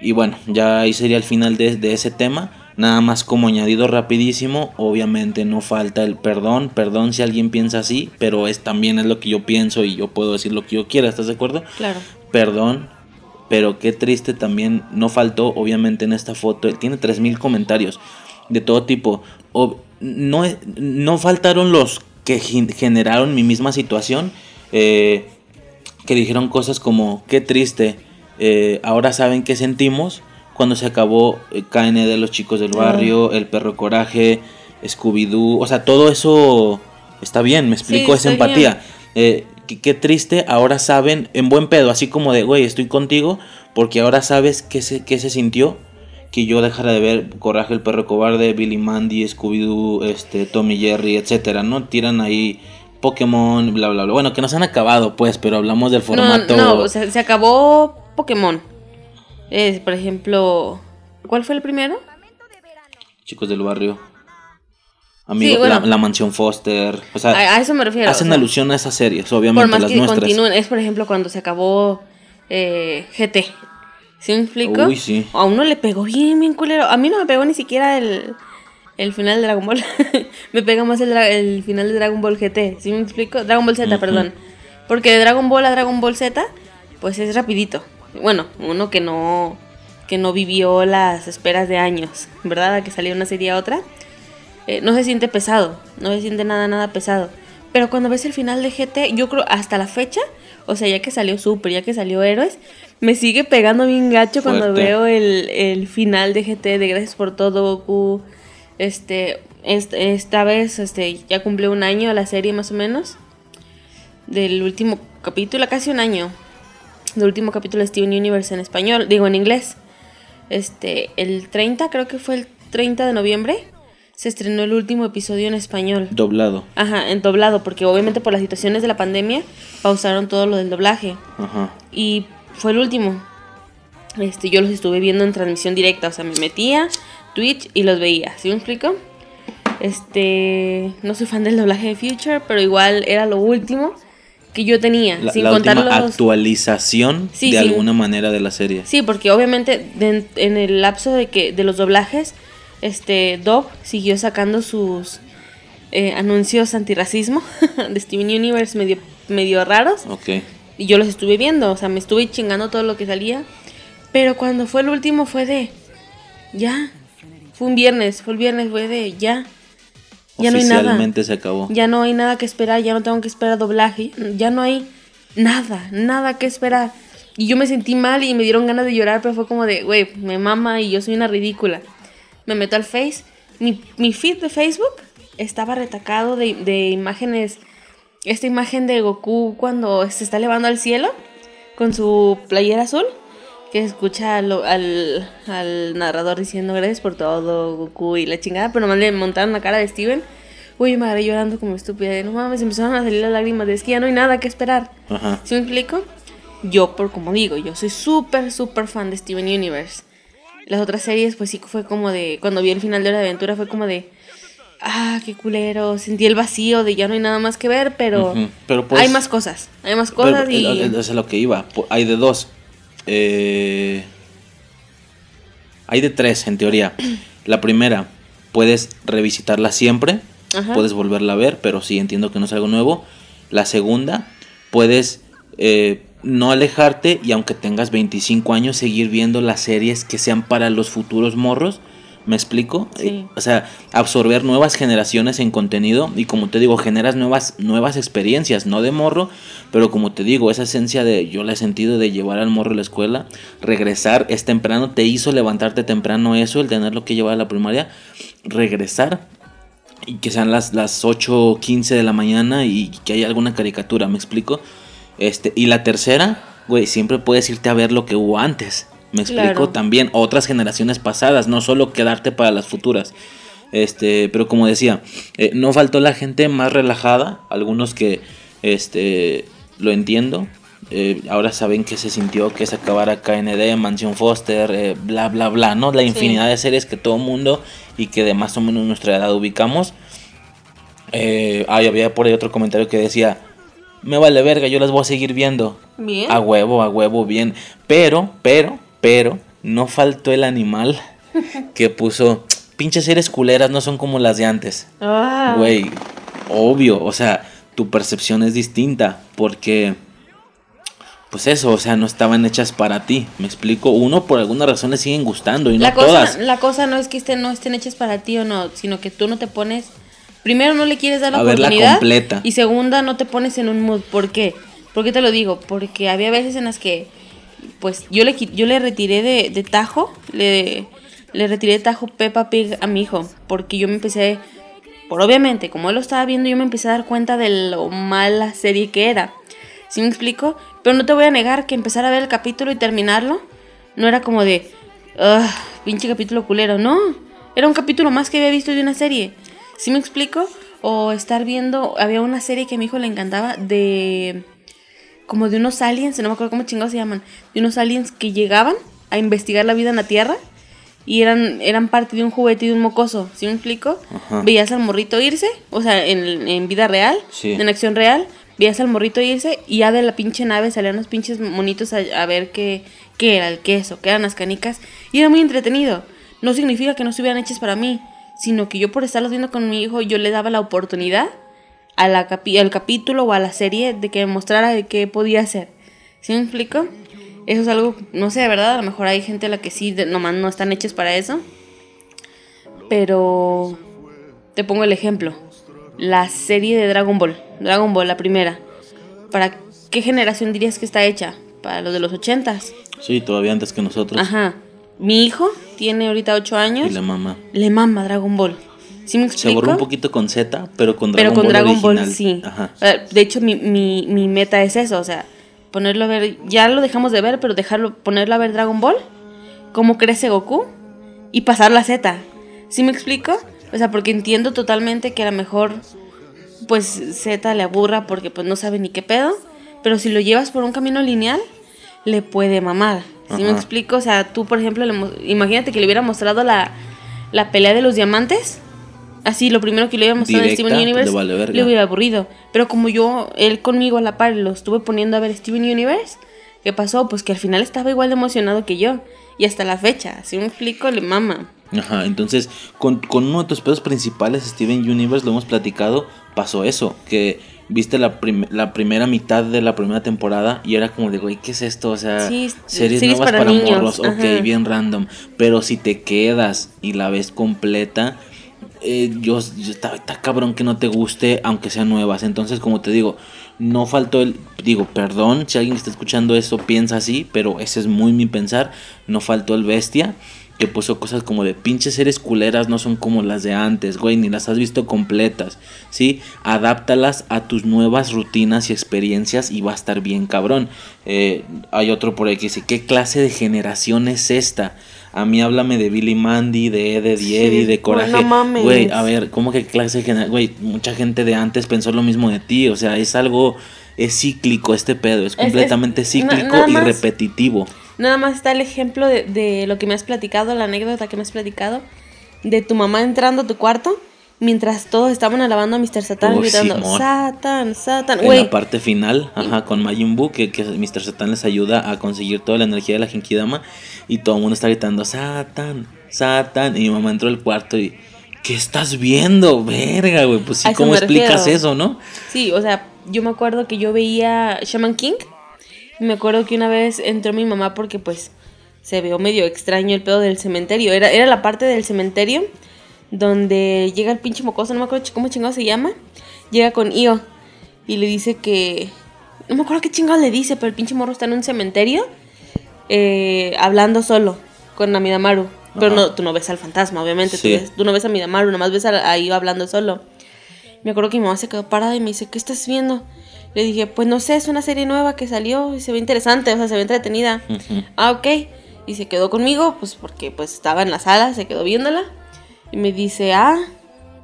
[0.00, 2.61] y bueno, ya ahí sería el final de, de ese tema.
[2.76, 8.10] Nada más como añadido rapidísimo, obviamente no falta el perdón, perdón si alguien piensa así,
[8.18, 10.88] pero es también es lo que yo pienso y yo puedo decir lo que yo
[10.88, 11.62] quiera, ¿estás de acuerdo?
[11.76, 12.00] Claro.
[12.30, 12.88] Perdón,
[13.50, 18.00] pero qué triste también, no faltó obviamente en esta foto, tiene 3000 comentarios
[18.48, 19.22] de todo tipo.
[20.00, 20.44] No,
[20.76, 24.32] no faltaron los que gen- generaron mi misma situación,
[24.72, 25.28] eh,
[26.06, 27.96] que dijeron cosas como, qué triste,
[28.38, 30.22] eh, ahora saben qué sentimos
[30.54, 34.40] cuando se acabó eh, KN de los chicos del barrio, el perro coraje,
[34.84, 36.80] Scooby-Doo, o sea, todo eso
[37.20, 38.82] está bien, me explico, es está empatía.
[39.14, 43.38] Eh, qué, qué triste, ahora saben, en buen pedo, así como de, güey, estoy contigo,
[43.74, 45.76] porque ahora sabes qué se, qué se sintió
[46.32, 51.16] que yo dejara de ver Coraje el perro cobarde, Billy Mandy, Scooby-Doo, este, Tommy Jerry,
[51.16, 51.84] etcétera, ¿no?
[51.84, 52.58] Tiran ahí
[53.02, 54.12] Pokémon, bla, bla, bla.
[54.14, 56.56] Bueno, que no se han acabado, pues, pero hablamos del formato.
[56.56, 58.62] No, no, o sea, se acabó Pokémon.
[59.54, 60.80] Eh, por ejemplo,
[61.26, 62.00] ¿cuál fue el primero?
[63.24, 63.98] Chicos del barrio.
[65.26, 65.80] Amigo, Sí, bueno.
[65.80, 66.98] la, la mansión Foster.
[67.14, 68.10] O sea, A, a eso me refiero.
[68.10, 70.20] hacen o sea, alusión a esas series, Por obviamente, más las que nuestras.
[70.20, 70.52] continúen.
[70.54, 72.02] Es por ejemplo cuando se acabó
[72.48, 73.44] eh, GT.
[74.20, 74.84] ¿Sí me explico?
[74.84, 75.26] Uy, sí.
[75.32, 76.84] A uno le pegó bien, bien culero.
[76.86, 78.34] A mí no me pegó ni siquiera el,
[78.96, 79.84] el final de Dragon Ball.
[80.52, 82.78] me pega más el, el final de Dragon Ball GT.
[82.80, 83.44] ¿Sí me explico?
[83.44, 84.32] Dragon Ball Z, perdón.
[84.88, 86.42] Porque de Dragon Ball a Dragon Ball Z,
[87.00, 87.84] pues es rapidito.
[88.20, 89.56] Bueno, uno que no
[90.08, 92.74] que no vivió las esperas de años, ¿verdad?
[92.74, 93.80] A que saliera una serie a otra.
[94.66, 97.30] eh, no se siente pesado, no se siente nada, nada pesado.
[97.72, 100.20] Pero cuando ves el final de GT, yo creo hasta la fecha,
[100.66, 102.58] o sea, ya que salió Super, ya que salió Héroes,
[103.00, 107.34] me sigue pegando bien gacho cuando veo el, el final de GT de Gracias por
[107.34, 108.20] todo, Goku.
[108.78, 113.16] Este, est- esta vez este, ya cumplió un año la serie más o menos.
[114.26, 116.30] Del último capítulo, casi un año.
[117.14, 119.76] Del último capítulo de Steven Universe en español, digo en inglés.
[120.48, 123.64] Este, el 30, creo que fue el 30 de noviembre,
[124.14, 126.08] se estrenó el último episodio en español.
[126.10, 126.64] Doblado.
[126.74, 129.42] Ajá, en doblado, porque obviamente por las situaciones de la pandemia
[129.82, 131.16] pausaron todo lo del doblaje.
[131.38, 131.74] Ajá.
[131.90, 133.22] Y fue el último.
[134.18, 136.88] Este, yo los estuve viendo en transmisión directa, o sea, me metía
[137.34, 138.94] Twitch y los veía, ¿sí me explico?
[139.80, 143.94] Este, no soy fan del doblaje de Future, pero igual era lo último
[144.52, 147.68] que yo tenía, La, sin la contar última los actualización Sí, de sí.
[147.68, 148.82] alguna manera de la serie.
[148.84, 152.34] Sí, porque obviamente de- en el lapso de que de los doblajes,
[152.82, 155.20] este Dove siguió sacando sus
[155.92, 157.42] eh, anuncios antirracismo
[157.90, 158.96] de Steven Universe medio
[159.28, 160.42] medio raros Ok.
[160.78, 163.44] y yo los estuve viendo, o sea, me estuve chingando todo lo que salía,
[164.10, 165.70] pero cuando fue el último fue de
[166.52, 166.90] ya,
[167.54, 169.46] fue un viernes, fue el viernes fue de ya,
[170.42, 170.80] ya no hay nada.
[170.80, 171.68] Oficialmente se acabó.
[171.70, 174.86] Ya no hay nada que esperar, ya no tengo que esperar doblaje, ya no hay
[175.36, 176.92] nada, nada que esperar.
[177.36, 179.82] Y yo me sentí mal y me dieron ganas de llorar, pero fue como de,
[179.82, 181.80] güey, me mama y yo soy una ridícula.
[182.44, 183.24] Me meto al Face,
[183.58, 184.92] mi, mi feed de Facebook
[185.38, 187.58] estaba retacado de, de imágenes,
[188.24, 191.12] esta imagen de Goku cuando se está elevando al cielo
[191.76, 193.04] con su playera azul,
[193.72, 198.82] que escucha al, al, al narrador diciendo gracias por todo, Goku y la chingada, pero
[198.86, 200.22] nomás le montaron la cara de Steven.
[200.78, 202.10] Uy, me agarré llorando como estúpida.
[202.10, 203.66] de, No mames, empezaron a salir las lágrimas.
[203.66, 204.90] De es que ya no hay nada que esperar.
[205.08, 205.40] Ajá.
[205.44, 206.04] ¿Sí me explico?
[206.62, 210.02] Yo, por como digo, yo soy súper, súper fan de Steven Universe.
[210.66, 212.38] Las otras series, pues sí fue como de.
[212.40, 214.08] Cuando vi el final de la aventura, fue como de.
[214.80, 215.98] Ah, qué culero.
[215.98, 218.34] Sentí el vacío de ya no hay nada más que ver, pero.
[218.66, 219.68] Pero pues- hay más cosas.
[219.82, 220.64] Hay más Pero, cosas y.
[220.80, 221.66] Eso es lo que iba.
[221.88, 222.48] Hay de dos.
[223.06, 224.04] Eh,
[225.86, 226.94] hay de tres, en teoría.
[227.44, 228.06] La primera,
[228.52, 230.20] puedes revisitarla siempre.
[230.54, 230.74] Ajá.
[230.74, 233.04] Puedes volverla a ver, pero sí entiendo que no es algo nuevo.
[233.50, 234.28] La segunda,
[234.70, 235.22] puedes
[235.58, 240.70] eh, no alejarte y aunque tengas 25 años, seguir viendo las series que sean para
[240.70, 241.80] los futuros morros.
[242.24, 242.88] ¿Me explico?
[242.96, 243.08] Sí.
[243.08, 247.96] Eh, O sea, absorber nuevas generaciones en contenido y como te digo, generas nuevas, nuevas
[247.96, 249.28] experiencias, no de morro,
[249.72, 252.70] pero como te digo, esa esencia de, yo la he sentido de llevar al morro
[252.70, 253.26] a la escuela,
[253.60, 257.90] regresar es temprano, te hizo levantarte temprano eso, el tenerlo que llevar a la primaria,
[258.44, 259.26] regresar
[260.06, 263.54] y que sean las, las 8 o 15 de la mañana y que haya alguna
[263.54, 264.60] caricatura, ¿me explico?
[265.18, 268.88] Este, y la tercera, güey, siempre puedes irte a ver lo que hubo antes.
[269.12, 269.68] Me explico Claro.
[269.68, 273.14] también otras generaciones pasadas, no solo quedarte para las futuras.
[273.70, 275.02] Este, pero como decía,
[275.38, 278.20] eh, no faltó la gente más relajada, algunos que
[278.62, 279.46] este
[279.78, 280.46] lo entiendo.
[280.94, 285.48] Eh, ahora saben que se sintió que se acabara KND, Mansión Foster, eh, bla bla
[285.48, 285.92] bla, ¿no?
[285.92, 287.62] La infinidad de series que todo mundo
[287.96, 289.94] y que de más o menos nuestra edad ubicamos.
[291.12, 293.38] Eh, ay, había por ahí otro comentario que decía,
[294.02, 295.78] me vale verga, yo las voy a seguir viendo.
[295.96, 296.30] Bien.
[296.30, 297.54] A huevo, a huevo, bien.
[297.86, 301.00] Pero, pero, pero, no faltó el animal
[301.74, 304.88] que puso, pinches series culeras no son como las de antes.
[305.00, 305.54] Ah.
[305.56, 305.90] Güey,
[306.48, 309.94] obvio, o sea, tu percepción es distinta porque,
[311.32, 313.26] pues eso, o sea, no estaban hechas para ti.
[313.38, 316.38] Me explico, uno por alguna razón le siguen gustando y no la, cosa, todas.
[316.38, 319.10] la cosa no es que estén, no estén hechas para ti o no, sino que
[319.10, 319.86] tú no te pones.
[320.42, 321.92] Primero, no le quieres dar la A verla oportunidad.
[322.00, 322.40] completa.
[322.44, 324.02] Y segunda, no te pones en un mood.
[324.02, 324.54] ¿Por qué?
[324.92, 325.58] ¿Por qué te lo digo?
[325.58, 327.06] Porque había veces en las que,
[327.80, 330.84] pues, yo le, yo le retiré de, de tajo, le,
[331.32, 333.26] le retiré de tajo Peppa Pig a mi hijo.
[333.46, 334.36] Porque yo me empecé,
[335.08, 337.88] por obviamente, como él lo estaba viendo, yo me empecé a dar cuenta de lo
[337.88, 339.32] mala serie que era.
[339.88, 340.56] ¿Sí me explico?
[340.82, 343.40] Pero no te voy a negar que empezar a ver el capítulo y terminarlo
[343.96, 344.70] no era como de,
[345.16, 345.50] "Ugh,
[345.84, 346.78] pinche capítulo culero.
[346.78, 346.98] No,
[347.54, 349.32] era un capítulo más que había visto de una serie.
[349.76, 350.48] ¿Sí me explico?
[350.80, 354.42] O estar viendo, había una serie que a mi hijo le encantaba de,
[355.26, 357.22] como de unos aliens, no me acuerdo cómo chingados se llaman,
[357.54, 358.74] de unos aliens que llegaban
[359.10, 360.36] a investigar la vida en la Tierra
[361.06, 364.00] y eran, eran parte de un juguete y de un mocoso, ¿sí me explico?
[364.14, 364.42] Ajá.
[364.42, 367.52] Veías al morrito irse, o sea, en, en vida real, Sí.
[367.52, 368.26] en acción real,
[368.58, 372.26] veías al morrito irse y ya de la pinche nave salían los pinches monitos a,
[372.26, 372.82] ver qué,
[373.18, 374.80] qué era el queso, qué eran las canicas,
[375.12, 376.04] y era muy entretenido.
[376.40, 378.00] No significa que no estuvieran hechas para mí,
[378.36, 381.28] sino que yo por estarlos viendo con mi hijo, yo le daba la oportunidad
[381.96, 385.06] a la capi- al capítulo o a la serie de que me mostrara de qué
[385.06, 385.68] podía hacer.
[386.20, 386.86] ¿Sí me explico?
[387.46, 388.74] Eso es algo, no sé, ¿verdad?
[388.74, 391.14] A lo mejor hay gente a la que sí, de- nomás no están hechas para
[391.16, 391.40] eso.
[392.88, 393.78] Pero
[394.54, 395.34] te pongo el ejemplo.
[395.98, 398.58] La serie de Dragon Ball, Dragon Ball, la primera.
[399.30, 399.54] ¿Para
[399.90, 401.34] qué generación dirías que está hecha?
[401.62, 402.72] Para los de los ochentas.
[403.00, 404.20] Sí, todavía antes que nosotros.
[404.20, 404.54] Ajá.
[404.98, 406.90] Mi hijo tiene ahorita ocho años.
[406.90, 407.36] Y la mamá.
[407.52, 408.56] Le mama Dragon Ball.
[409.04, 409.54] ¿Sí me Se explico?
[409.60, 412.40] borró un poquito con Z, pero con Pero Dragon con Ball Dragon Ball sí.
[412.44, 412.70] Ajá.
[412.80, 415.24] Eh, De hecho, mi, mi, mi meta es eso, o sea,
[415.72, 418.96] ponerlo a ver, ya lo dejamos de ver, pero dejarlo, ponerlo a ver Dragon Ball,
[419.72, 420.66] cómo crece Goku
[421.32, 422.16] y pasar la Z.
[422.68, 423.36] ¿Sí me explico?
[423.72, 425.72] O sea, porque entiendo totalmente que a lo mejor,
[426.68, 429.32] pues Z le aburra porque pues no sabe ni qué pedo,
[429.82, 431.40] pero si lo llevas por un camino lineal,
[432.04, 433.02] le puede mamar.
[433.34, 433.56] ¿Sí me Ajá.
[433.56, 433.96] explico?
[433.96, 436.70] O sea, tú, por ejemplo, le imagínate que le hubiera mostrado la,
[437.32, 438.58] la pelea de los diamantes.
[439.24, 442.26] Así, lo primero que le hubiera mostrado en Directa, Steven Universe, vale le hubiera aburrido.
[442.52, 446.18] Pero como yo, él conmigo a la par, lo estuve poniendo a ver Steven Universe,
[446.64, 447.08] ¿qué pasó?
[447.08, 449.00] Pues que al final estaba igual de emocionado que yo.
[449.38, 451.50] Y hasta la fecha, si me explico, le mama.
[451.72, 456.64] Ajá, entonces con, con uno de tus pedos principales, Steven Universe, lo hemos platicado, pasó
[456.64, 457.40] eso, que
[457.70, 461.36] viste la, prim- la primera mitad de la primera temporada y era como de, güey,
[461.36, 461.90] ¿qué es esto?
[461.90, 465.06] O sea, Sí, series, series nuevas para para, morros, ok, bien random,
[465.38, 468.18] pero si te quedas y la ves completa,
[468.84, 472.90] eh, yo, yo- está, cabrón que no te guste, aunque sean nuevas, entonces como te
[472.90, 473.16] digo,
[473.58, 477.86] no faltó el, digo, perdón si alguien está escuchando esto piensa así, pero ese es
[477.86, 478.72] muy mi pensar,
[479.06, 480.14] no faltó el bestia
[480.58, 484.16] que puso cosas como de pinches series culeras no son como las de antes, güey,
[484.16, 485.58] ni las has visto completas,
[485.90, 486.20] ¿sí?
[486.44, 490.68] Adáptalas a tus nuevas rutinas y experiencias y va a estar bien cabrón.
[491.04, 494.76] Eh, hay otro por ahí que dice, ¿qué clase de generación es esta?
[495.14, 498.12] A mí háblame de Billy Mandy, de Ed, Sí, Eddie, de Coraje.
[498.62, 500.30] Güey, a ver, ¿cómo que clase de generación?
[500.30, 503.56] Güey, mucha gente de antes pensó lo mismo de ti, o sea, es algo,
[503.98, 506.84] es cíclico este pedo, es es- completamente cíclico y más.
[506.84, 507.66] repetitivo.
[507.98, 511.16] Nada más está el ejemplo de, de lo que me has platicado, la anécdota que
[511.16, 511.82] me has platicado,
[512.42, 514.00] de tu mamá entrando a tu cuarto
[514.42, 516.02] mientras todos estaban alabando a Mr.
[516.02, 516.98] Satan, Uy, gritando, Simón.
[516.98, 521.00] Satan, Satan, En la parte final, ajá, con Majin Buu, que, que Mr.
[521.00, 523.62] Satan les ayuda a conseguir toda la energía de la Genkidama
[524.08, 527.94] y todo el mundo está gritando Satan, Satan y mi mamá entró al cuarto y
[528.42, 529.64] ¿qué estás viendo?
[529.64, 531.56] Verga, güey, pues sí, ¿cómo explicas refiero.
[531.56, 532.00] eso, no?
[532.32, 535.14] Sí, o sea, yo me acuerdo que yo veía Shaman King.
[536.00, 538.32] Y me acuerdo que una vez entró mi mamá porque pues
[538.82, 540.92] se vio medio extraño el pedo del cementerio.
[540.92, 542.42] Era, era la parte del cementerio
[543.12, 545.90] donde llega el pinche mocoso, no me acuerdo cómo chingado se llama.
[546.50, 547.20] Llega con Io
[547.86, 548.88] y le dice que...
[549.48, 552.06] No me acuerdo qué chingado le dice, pero el pinche morro está en un cementerio
[552.88, 554.36] eh, hablando solo
[554.76, 555.46] con Amidamaru.
[555.74, 557.36] Pero no, tú no ves al fantasma, obviamente.
[557.36, 557.54] Sí.
[557.56, 560.00] Tú, ves- tú no ves a Amidamaru, nomás ves a, a Io hablando solo.
[560.82, 563.02] Me acuerdo que mi mamá se quedó parada y me dice, ¿qué estás viendo?
[563.54, 566.52] Le dije, pues no sé, es una serie nueva que salió y se ve interesante,
[566.52, 567.42] o sea, se ve entretenida.
[567.48, 567.84] Ujú.
[567.96, 568.26] Ah, ok.
[568.86, 572.02] Y se quedó conmigo, pues porque pues estaba en la sala, se quedó viéndola.
[572.72, 573.56] Y me dice, ah,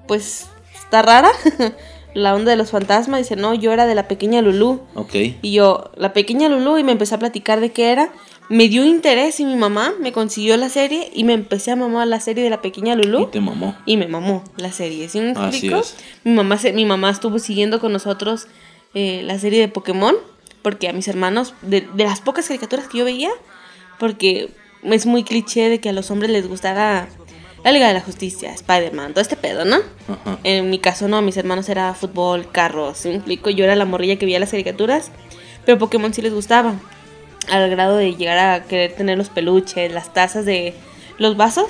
[0.07, 1.31] pues está rara
[2.15, 3.21] la onda de los fantasmas.
[3.21, 4.81] Dice, no, yo era de la pequeña Lulú.
[4.95, 8.11] Ok, Y yo, la pequeña Lulú, y me empecé a platicar de qué era.
[8.51, 12.09] Me dio interés y mi mamá me consiguió la serie y me empecé a mamar
[12.09, 13.25] la serie de la pequeña Lulú.
[13.25, 13.77] y te mamó.
[13.85, 15.77] Y me mamó la serie, ¿sí me Así explico?
[15.81, 15.97] es.
[16.25, 18.47] Mi mamá, se- mi mamá estuvo siguiendo con nosotros
[18.95, 20.15] eh, la serie de Pokémon,
[20.63, 23.29] porque a mis hermanos, de, de las pocas caricaturas que yo veía,
[23.99, 24.49] porque
[24.83, 27.07] es muy cliché de que a los hombres les gustara
[27.65, 29.77] la Liga de la Justicia, Spider-Man, todo este pedo, ¿no?
[29.77, 30.39] Ajá.
[30.45, 33.51] En mi caso no, mis hermanos era fútbol, carros, ¿sí me explico?
[33.51, 35.11] Yo era la morrilla que veía las caricaturas,
[35.65, 36.75] pero Pokémon sí les gustaba,
[37.51, 40.75] al grado de llegar a querer tener los peluches, las tazas de
[41.19, 41.67] los vasos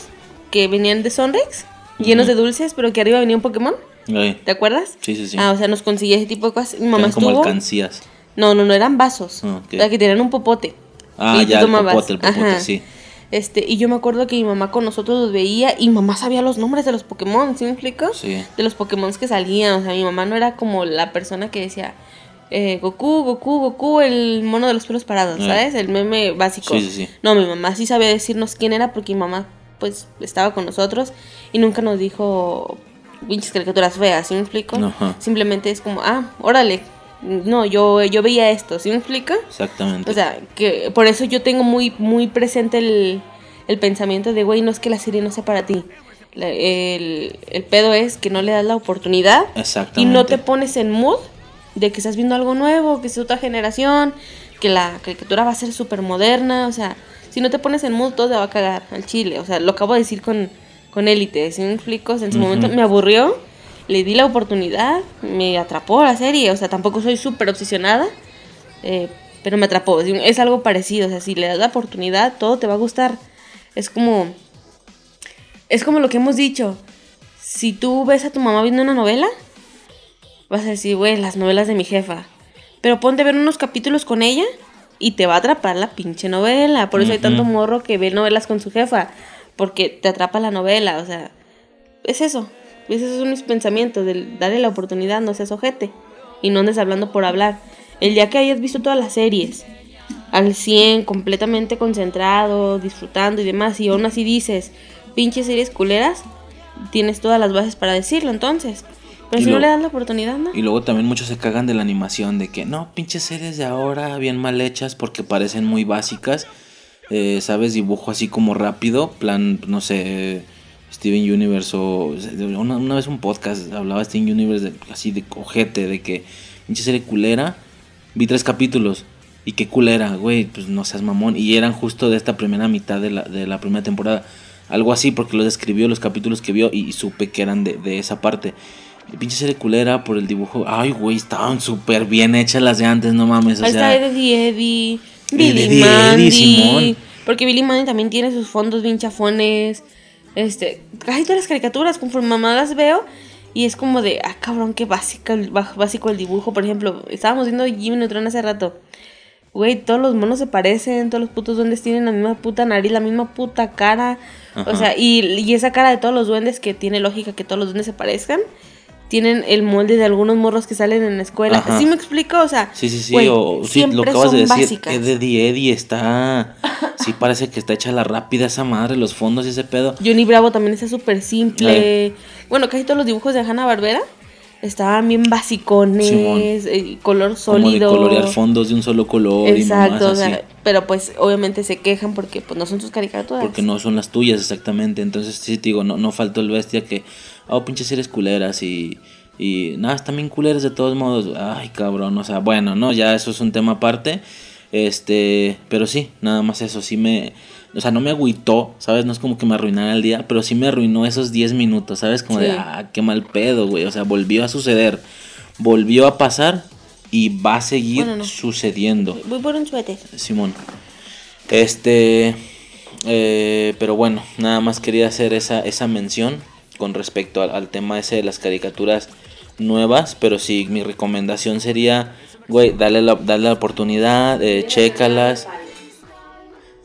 [0.51, 1.65] que venían de Sonrix,
[1.99, 3.75] llenos de dulces, pero que arriba venía un Pokémon,
[4.09, 4.97] Güey, ¿te acuerdas?
[5.03, 5.37] Sí, sí, sí.
[5.39, 6.81] Ah, o sea, nos conseguía ese tipo de cosas.
[6.81, 7.45] Mi mamá eran como estuvo...
[7.45, 8.03] alcancías.
[8.37, 9.43] No, no, no, eran vasos.
[9.45, 9.61] Ah.
[9.67, 10.75] O sea, que tenían un popote.
[11.19, 12.61] Ah, Y tú ya, el popote, el popote, Ajá.
[12.61, 12.83] sí.
[13.31, 16.41] Este, y yo me acuerdo que mi mamá con nosotros los veía y mamá sabía
[16.41, 18.15] los nombres de los Pokémon, ¿sí me explico?
[18.15, 18.43] Sí.
[18.57, 19.81] De los Pokémon que salían.
[19.81, 21.93] O sea, mi mamá no era como la persona que decía
[22.51, 25.47] eh, Goku, Goku, Goku, el mono de los pelos parados, Ah.
[25.47, 25.75] ¿sabes?
[25.75, 26.73] El meme básico.
[26.73, 27.09] Sí, sí, sí.
[27.23, 29.47] No, mi mamá sí sabía decirnos quién era porque mi mamá,
[29.79, 31.13] pues, estaba con nosotros
[31.53, 32.79] y nunca nos dijo
[33.29, 34.77] pinches caricaturas feas, ¿sí me explico?
[34.77, 35.17] Ajá.
[35.19, 36.81] Simplemente es como, ah, órale.
[37.23, 39.35] No, yo, yo veía esto, ¿sí me explica?
[39.49, 40.11] Exactamente.
[40.11, 43.21] O sea, que por eso yo tengo muy, muy presente el,
[43.67, 45.85] el pensamiento de, güey, no es que la serie no sea para ti.
[46.35, 50.13] La- el, el pedo es que no le das la oportunidad y Exactamente.
[50.15, 51.19] no te pones en mood
[51.75, 54.15] de que estás viendo algo nuevo, que es otra generación,
[54.61, 56.97] que la caricatura va a ser súper moderna, o sea,
[57.31, 59.59] si no te pones en mood todo te va a cagar al chile, o sea,
[59.61, 60.51] lo acabo de decir con,
[60.93, 63.37] con Élite, si me explico, O sea, en su momento me aburrió,
[63.89, 68.07] le di la oportunidad, me atrapó la serie, o sea, tampoco soy súper obsesionada,
[68.83, 69.09] eh,
[69.43, 72.67] pero me atrapó, es, algo parecido, o sea, si le das la oportunidad, todo te
[72.67, 73.19] va a gustar,
[73.75, 74.33] es como,
[75.69, 76.77] es como lo que hemos dicho,
[77.41, 79.27] si tú ves a tu mamá viendo una novela,
[80.49, 82.27] vas a decir, güey, las novelas de mi jefa.
[82.81, 84.45] Pero ponte a ver unos capítulos con ella
[84.99, 86.91] y te va a atrapar la pinche novela.
[86.91, 89.11] Por eso hay tanto morro que ve novelas con su jefa.
[89.57, 90.99] Porque te atrapa la novela.
[90.99, 91.31] O sea,
[92.05, 92.49] es eso.
[92.89, 94.05] Esos son mis pensamientos.
[94.05, 95.91] De darle la oportunidad, no seas ojete.
[96.43, 97.59] Y no andes hablando por hablar.
[98.01, 99.65] El día que hayas visto todas las series
[100.31, 104.73] al 100, completamente concentrado, disfrutando y demás, y aún así dices,
[105.15, 106.23] pinches series culeras,
[106.91, 108.85] tienes todas las bases para decirlo entonces.
[109.31, 110.51] Pero Y si no le das la oportunidad, ¿no?
[110.55, 113.65] Y luego también muchos se cagan de la animación, de que no, pinches series de
[113.65, 116.47] ahora bien mal hechas porque parecen muy básicas.
[117.11, 117.73] Eh, ¿Sabes?
[117.73, 120.43] Dibujo así como rápido, plan, no sé,
[120.99, 122.15] Steven Universe o...
[122.59, 126.25] Una, una vez un podcast hablaba Steven Universe de, así de cojete, de que
[126.67, 127.57] pinche serie culera.
[128.15, 129.05] Vi tres capítulos
[129.45, 131.37] y qué culera, güey, pues no seas mamón.
[131.37, 134.27] Y eran justo de esta primera mitad de la, de la primera temporada.
[134.69, 137.75] Algo así, porque lo describió los capítulos que vio y, y supe que eran de,
[137.75, 138.53] de esa parte.
[139.11, 140.65] Y pinche serie culera por el dibujo.
[140.67, 143.61] Ay, güey, estaban súper bien hechas las de antes, no mames.
[143.61, 144.99] O Ahí sea, está Eddie Eddie,
[145.33, 146.31] Billy Eddie, Mandy.
[146.31, 146.97] Simón.
[147.25, 149.83] Porque Billy Mandy también tiene sus fondos bien chafones.
[150.35, 153.05] Este, casi todas las caricaturas, conforme mamá las veo.
[153.55, 156.53] Y es como de, ah, cabrón, qué básico, el- baj- básico el dibujo.
[156.53, 158.79] Por ejemplo, estábamos viendo Jimmy Neutron hace rato.
[159.55, 162.93] Güey, todos los monos se parecen, todos los putos duendes tienen la misma puta nariz,
[162.93, 164.19] la misma puta cara.
[164.55, 164.71] Ajá.
[164.71, 167.59] O sea, y, y esa cara de todos los duendes que tiene lógica que todos
[167.59, 168.41] los duendes se parezcan.
[169.09, 171.59] Tienen el molde de algunos morros que salen en la escuela.
[171.59, 171.79] Ajá.
[171.79, 172.39] ¿Sí me explico?
[172.41, 174.57] O sea, Sí, sí, sí, güey, o sí, siempre lo acabas de decir.
[174.61, 174.95] básicas.
[174.95, 176.55] Eddie Eddie está.
[177.09, 179.95] Sí, parece que está hecha la rápida esa madre, los fondos y ese pedo.
[180.05, 182.13] Johnny Bravo también está súper simple.
[182.51, 184.01] Bueno, casi todos los dibujos de Hanna Barbera
[184.61, 187.91] estaban bien basicones, eh, color Como de sólido.
[187.91, 191.79] colorear fondos de un solo color y Exacto, mamás o sea, pero pues obviamente se
[191.79, 193.43] quejan porque pues no son sus caricaturas.
[193.43, 195.01] Porque no son las tuyas exactamente.
[195.01, 197.05] Entonces, sí, te digo, no, no faltó el bestia que.
[197.47, 198.99] Oh, pinches series culeras y.
[199.39, 201.35] Y nada, están bien culeras de todos modos.
[201.39, 202.19] Ay, cabrón.
[202.19, 204.21] O sea, bueno, no, ya eso es un tema aparte.
[204.73, 205.57] Este.
[205.69, 206.83] Pero sí, nada más eso.
[206.83, 207.33] Sí me.
[207.75, 209.05] O sea, no me agüitó, ¿sabes?
[209.05, 211.99] No es como que me arruinara el día, pero sí me arruinó esos 10 minutos,
[212.01, 212.23] ¿sabes?
[212.23, 213.85] Como de, ah, qué mal pedo, güey.
[213.85, 215.01] O sea, volvió a suceder.
[215.59, 216.65] Volvió a pasar
[217.11, 218.25] y va a seguir Bueno, no.
[218.25, 219.21] sucediendo.
[219.27, 219.99] Voy por un suéter.
[220.17, 220.55] Simón.
[221.51, 222.35] Este.
[223.05, 226.37] eh, pero bueno, nada más quería hacer esa, esa mención
[226.79, 229.09] con respecto al, al tema ese de las caricaturas
[229.59, 230.17] nuevas.
[230.19, 232.15] Pero sí, mi recomendación sería,
[232.49, 235.47] güey, dale la, dale la oportunidad, eh, chécalas.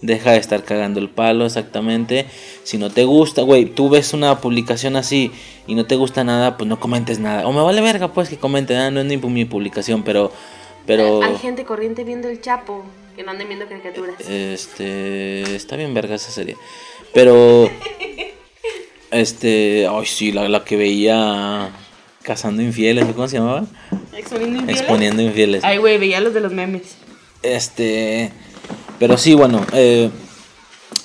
[0.01, 2.25] Deja de estar cagando el palo, exactamente.
[2.63, 5.31] Si no te gusta, güey, tú ves una publicación así
[5.65, 7.47] y no te gusta nada, pues no comentes nada.
[7.47, 10.33] O me vale verga, pues que comenten, ah, no es ni mi publicación, pero.
[10.85, 11.23] Pero.
[11.23, 12.83] Hay gente corriente viendo el Chapo
[13.15, 14.19] que no anden viendo caricaturas.
[14.29, 15.55] Este.
[15.55, 16.57] Está bien verga esa serie.
[17.13, 17.69] Pero.
[19.11, 19.87] Este.
[19.87, 21.69] Ay, sí, la, la que veía.
[22.23, 23.65] Cazando infieles, ¿cómo se llamaba?
[24.17, 24.79] Exponiendo infieles.
[24.81, 25.63] Exponiendo infieles.
[25.63, 26.83] Ay, güey, veía los de los memes.
[27.41, 28.31] Este.
[28.99, 29.65] Pero sí, bueno.
[29.73, 30.09] eh,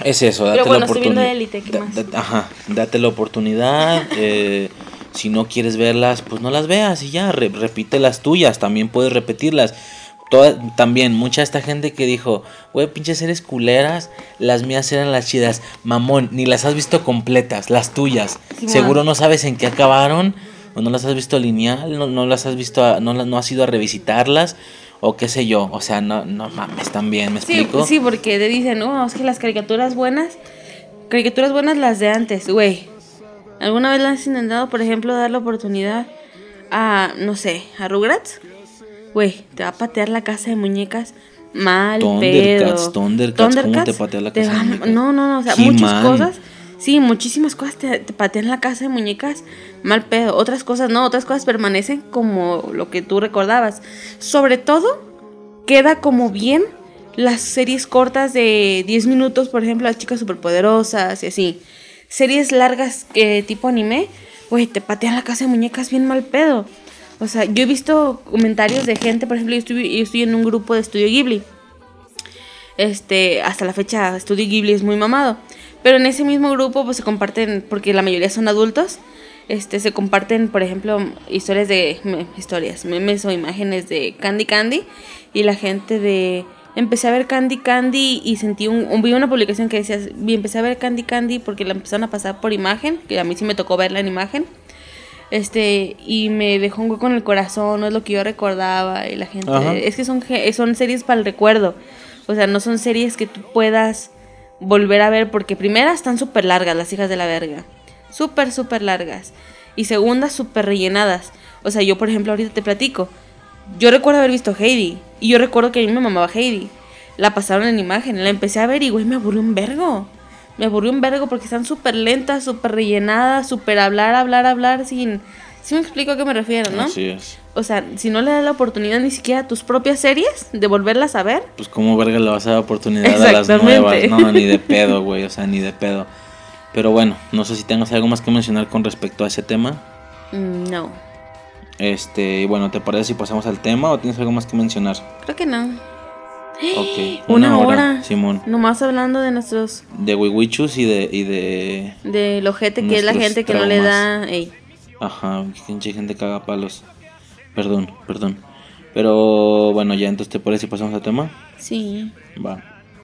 [0.05, 1.27] es eso, date Pero bueno, la oportunidad.
[1.33, 1.89] Élite, ¿qué más?
[2.15, 4.03] Ajá, date la oportunidad.
[4.17, 4.69] eh,
[5.13, 8.89] si no quieres verlas, pues no las veas y ya, re- repite las tuyas, también
[8.89, 9.75] puedes repetirlas.
[10.31, 12.45] Toda- también, mucha esta gente que dijo,
[12.75, 15.63] güey, pinches series culeras, las mías eran las chidas.
[15.83, 18.39] Mamón, ni las has visto completas, las tuyas.
[18.67, 20.37] Seguro no sabes en qué acabaron,
[20.75, 23.39] o no las has visto lineal, no, no las has visto, a- no, las- no
[23.39, 24.57] has ido a revisitarlas,
[25.01, 25.69] o qué sé yo.
[25.73, 27.85] O sea, no, no mames, también, ¿me Sí, explico?
[27.87, 30.39] sí, porque te dicen, no, es que las caricaturas buenas,
[31.09, 32.89] caricaturas buenas las de antes, güey.
[33.61, 36.07] ¿Alguna vez le has intentado, por ejemplo, dar la oportunidad
[36.71, 38.41] a, no sé, a Rugrats?
[39.15, 41.15] Güey, te va a patear la casa de muñecas
[41.55, 42.93] mal Thundercats, pedo.
[42.93, 44.89] Thundercats, ¿cómo te patea la casa de muñecas?
[44.91, 46.37] No, no, no, o sea, muchas cosas.
[46.79, 49.43] Sí, muchísimas cosas te, te patean la casa de muñecas
[49.83, 50.37] mal pedo.
[50.37, 53.83] Otras cosas no, otras cosas permanecen como lo que tú recordabas.
[54.19, 55.03] Sobre todo,
[55.67, 56.63] queda como bien
[57.19, 61.61] las series cortas de 10 minutos, por ejemplo, las chicas superpoderosas y así.
[62.09, 63.07] Series largas
[63.47, 64.07] tipo anime,
[64.51, 66.65] güey, te patean la casa de muñecas bien mal pedo.
[67.19, 70.37] O sea, yo he visto comentarios de gente, por ejemplo, yo estoy, yo estoy en
[70.37, 71.43] un grupo de Estudio Ghibli.
[72.77, 75.37] Este, hasta la fecha Estudio Ghibli es muy mamado.
[75.89, 78.99] Pero en ese mismo grupo pues se comparten, porque la mayoría son adultos,
[79.49, 80.99] este, se comparten, por ejemplo,
[81.31, 84.83] historias de, me- historias, memes o imágenes de Candy Candy
[85.33, 86.45] y la gente de...
[86.77, 90.35] Empecé a ver Candy Candy y sentí un, un- vi una publicación que decía, vi-
[90.35, 93.35] empecé a ver Candy Candy porque la empezaron a pasar por imagen, que a mí
[93.35, 94.45] sí me tocó verla en imagen.
[95.31, 99.09] Este, y me dejó un hueco en el corazón, no es lo que yo recordaba.
[99.09, 99.51] Y la gente.
[99.51, 99.75] Ajá.
[99.75, 100.23] Es que son,
[100.53, 101.75] son series para el recuerdo.
[102.27, 104.11] O sea, no son series que tú puedas
[104.61, 107.65] volver a ver, porque primera están súper largas, las hijas de la verga.
[108.11, 109.33] Súper, súper largas.
[109.77, 111.33] Y segunda, súper rellenadas.
[111.63, 113.09] O sea, yo, por ejemplo, ahorita te platico.
[113.79, 114.99] Yo recuerdo haber visto Heidi.
[115.21, 116.69] Y yo recuerdo que a mí me mamaba Heidi.
[117.17, 118.23] La pasaron en imagen.
[118.25, 120.09] La empecé a ver y, güey, me aburrió un vergo.
[120.57, 125.21] Me aburrió un vergo porque están súper lentas, súper rellenadas, súper hablar, hablar, hablar sin...
[125.63, 126.83] Sí me explico a qué me refiero, ¿no?
[126.83, 127.39] Así es.
[127.59, 130.65] O sea, si no le das la oportunidad ni siquiera a tus propias series de
[130.69, 131.43] volverlas a ver.
[131.57, 135.03] Pues como verga le vas a dar oportunidad a las nuevas, no, ni de pedo,
[135.03, 136.07] güey, o sea, ni de pedo.
[136.73, 139.75] Pero bueno, no sé si tengas algo más que mencionar con respecto a ese tema.
[140.31, 140.93] No,
[141.81, 144.97] Este, bueno, ¿te parece si pasamos al tema o tienes algo más que mencionar?
[145.25, 145.65] creo que no.
[146.77, 148.05] Ok, Una hora.
[148.05, 148.41] Simón.
[148.47, 149.83] Nomás hablando de nuestros...
[149.99, 151.95] De wiwichus y de, y de...
[152.05, 154.29] De lo gente que es la gente que no le da...
[154.29, 154.53] Ey,
[155.01, 156.85] Ajá, gente caga palos.
[157.55, 158.47] Perdón, perdón.
[158.93, 161.31] Pero bueno, ya entonces te parece si pasamos al tema.
[161.57, 162.13] sí.
[162.37, 162.65] Va.